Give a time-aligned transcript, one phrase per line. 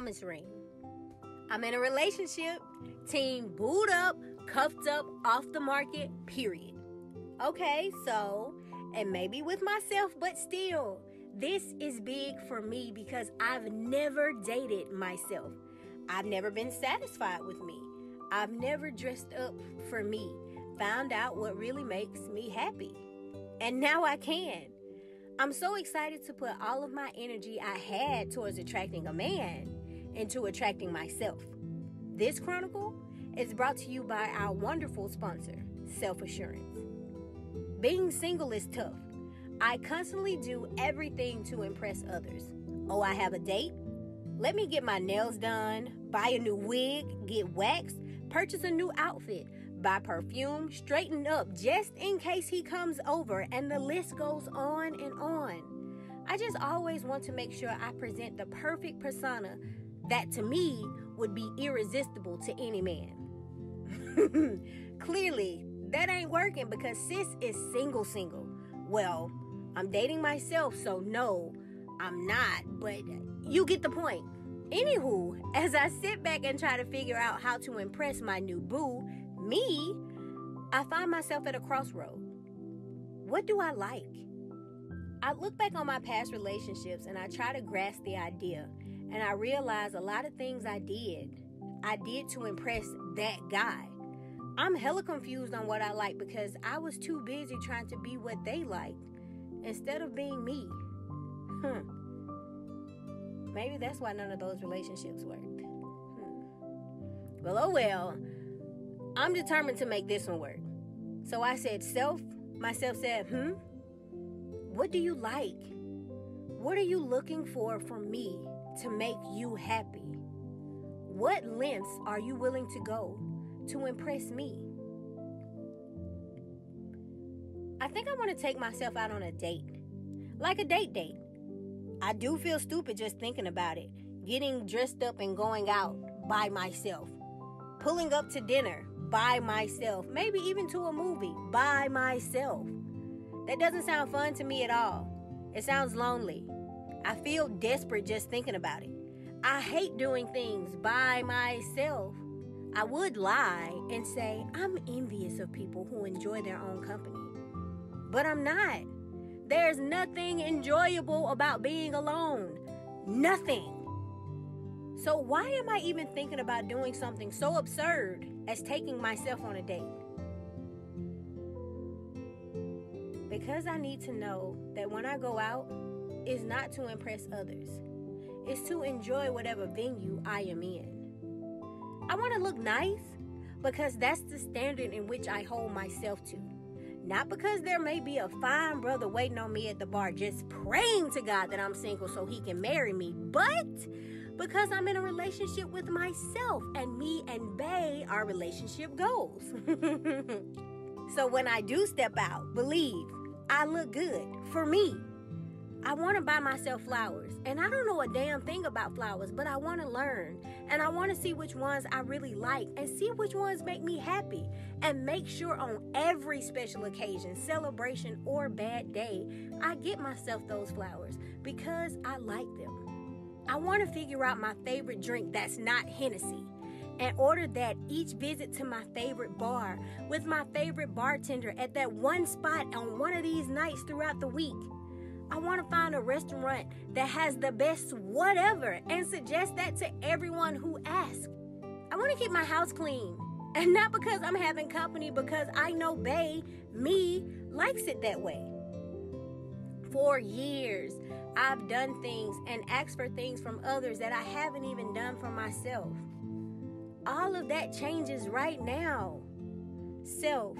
[0.00, 0.46] promise ring.
[1.50, 2.62] I'm in a relationship,
[3.06, 6.72] team booed up, cuffed up, off the market, period.
[7.44, 8.54] Okay, so,
[8.96, 11.02] and maybe with myself, but still,
[11.38, 15.52] this is big for me because I've never dated myself.
[16.08, 17.78] I've never been satisfied with me.
[18.32, 19.54] I've never dressed up
[19.90, 20.30] for me,
[20.78, 22.94] found out what really makes me happy.
[23.60, 24.62] And now I can.
[25.38, 29.70] I'm so excited to put all of my energy I had towards attracting a man
[30.14, 31.42] into attracting myself.
[32.14, 32.94] This chronicle
[33.36, 36.78] is brought to you by our wonderful sponsor, Self Assurance.
[37.80, 38.94] Being single is tough.
[39.60, 42.50] I constantly do everything to impress others.
[42.88, 43.72] Oh, I have a date?
[44.38, 48.00] Let me get my nails done, buy a new wig, get waxed,
[48.30, 49.46] purchase a new outfit,
[49.82, 54.98] buy perfume, straighten up just in case he comes over, and the list goes on
[55.00, 55.62] and on.
[56.26, 59.56] I just always want to make sure I present the perfect persona
[60.10, 60.84] that to me
[61.16, 63.16] would be irresistible to any man.
[65.00, 68.46] Clearly, that ain't working because sis is single, single.
[68.88, 69.30] Well,
[69.76, 71.52] I'm dating myself, so no,
[72.00, 73.00] I'm not, but
[73.48, 74.24] you get the point.
[74.70, 78.60] Anywho, as I sit back and try to figure out how to impress my new
[78.60, 79.02] boo,
[79.40, 79.94] me,
[80.72, 82.20] I find myself at a crossroad.
[83.26, 84.04] What do I like?
[85.22, 88.68] I look back on my past relationships and I try to grasp the idea,
[89.12, 91.30] and I realized a lot of things I did,
[91.82, 92.86] I did to impress
[93.16, 93.88] that guy.
[94.58, 98.16] I'm hella confused on what I like because I was too busy trying to be
[98.16, 99.02] what they liked
[99.64, 100.68] instead of being me.
[101.62, 101.80] Hmm.
[103.52, 105.60] Maybe that's why none of those relationships worked.
[105.60, 107.42] Hmm.
[107.42, 108.16] Well, oh well.
[109.16, 110.60] I'm determined to make this one work.
[111.24, 112.20] So I said, Self,
[112.58, 113.52] myself said, Hmm,
[114.72, 115.56] what do you like?
[116.46, 118.38] What are you looking for from me
[118.82, 120.16] to make you happy?
[121.06, 123.18] What lengths are you willing to go
[123.68, 124.58] to impress me?
[127.80, 129.78] I think I want to take myself out on a date,
[130.38, 131.16] like a date date.
[132.02, 133.90] I do feel stupid just thinking about it.
[134.26, 135.96] Getting dressed up and going out
[136.28, 137.08] by myself.
[137.80, 140.06] Pulling up to dinner by myself.
[140.08, 142.66] Maybe even to a movie by myself.
[143.46, 145.10] That doesn't sound fun to me at all.
[145.54, 146.44] It sounds lonely.
[147.04, 148.90] I feel desperate just thinking about it.
[149.42, 152.14] I hate doing things by myself.
[152.74, 157.16] I would lie and say I'm envious of people who enjoy their own company.
[158.10, 158.82] But I'm not.
[159.48, 162.58] There's nothing enjoyable about being alone.
[163.06, 163.80] Nothing.
[165.02, 169.56] So, why am I even thinking about doing something so absurd as taking myself on
[169.56, 169.82] a date?
[173.30, 175.66] Because I need to know that when I go out,
[176.26, 177.68] it's not to impress others,
[178.46, 180.88] it's to enjoy whatever venue I am in.
[182.08, 183.02] I want to look nice
[183.62, 186.36] because that's the standard in which I hold myself to.
[187.04, 190.48] Not because there may be a fine brother waiting on me at the bar just
[190.48, 193.66] praying to God that I'm single so he can marry me, but
[194.36, 199.42] because I'm in a relationship with myself and me and bae, our relationship goals.
[201.14, 203.06] so when I do step out, believe
[203.48, 204.96] I look good for me.
[205.84, 207.32] I want to buy myself flowers.
[207.46, 210.38] And I don't know a damn thing about flowers, but I want to learn.
[210.68, 213.82] And I want to see which ones I really like and see which ones make
[213.82, 214.44] me happy.
[214.82, 219.26] And make sure on every special occasion, celebration, or bad day,
[219.62, 223.44] I get myself those flowers because I like them.
[223.48, 226.44] I want to figure out my favorite drink that's not Hennessy
[227.00, 231.90] and order that each visit to my favorite bar with my favorite bartender at that
[231.90, 234.54] one spot on one of these nights throughout the week.
[235.30, 239.90] I want to find a restaurant that has the best whatever and suggest that to
[240.02, 241.28] everyone who asks.
[241.92, 243.16] I want to keep my house clean.
[243.56, 246.40] And not because I'm having company, because I know bae,
[246.72, 248.40] me, likes it that way.
[249.90, 250.92] For years,
[251.36, 255.30] I've done things and asked for things from others that I haven't even done for
[255.30, 255.92] myself.
[257.08, 259.20] All of that changes right now.
[260.04, 260.56] Self,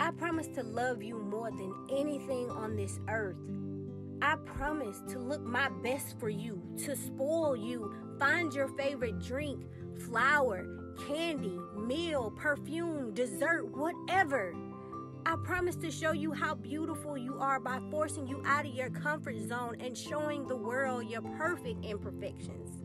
[0.00, 3.36] I promise to love you more than anything on this earth.
[4.22, 9.64] I promise to look my best for you, to spoil you, find your favorite drink,
[9.98, 10.66] flower,
[11.08, 14.54] candy, meal, perfume, dessert, whatever.
[15.26, 18.90] I promise to show you how beautiful you are by forcing you out of your
[18.90, 22.84] comfort zone and showing the world your perfect imperfections.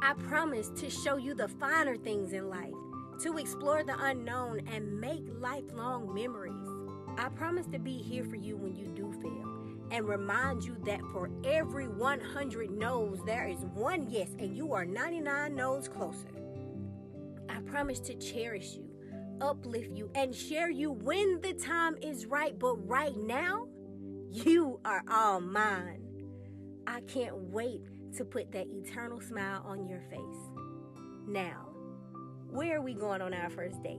[0.00, 2.72] I promise to show you the finer things in life
[3.20, 6.68] to explore the unknown and make lifelong memories.
[7.16, 9.54] I promise to be here for you when you do fail
[9.90, 14.84] and remind you that for every 100 no's, there is one yes, and you are
[14.84, 16.28] 99 no's closer.
[17.48, 18.88] I promise to cherish you,
[19.40, 22.58] uplift you, and share you when the time is right.
[22.58, 23.68] But right now,
[24.30, 26.00] you are all mine.
[26.86, 27.82] I can't wait
[28.16, 30.50] to put that eternal smile on your face.
[31.26, 31.63] Now,
[32.54, 33.98] where are we going on our first date?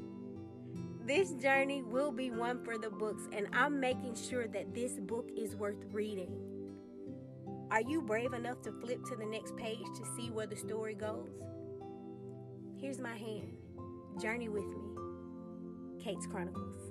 [1.06, 5.28] this journey will be one for the books, and I'm making sure that this book
[5.36, 6.32] is worth reading.
[7.70, 10.94] Are you brave enough to flip to the next page to see where the story
[10.94, 11.28] goes?
[12.80, 13.52] Here's my hand.
[14.18, 16.02] Journey with me.
[16.02, 16.89] Kate's Chronicles.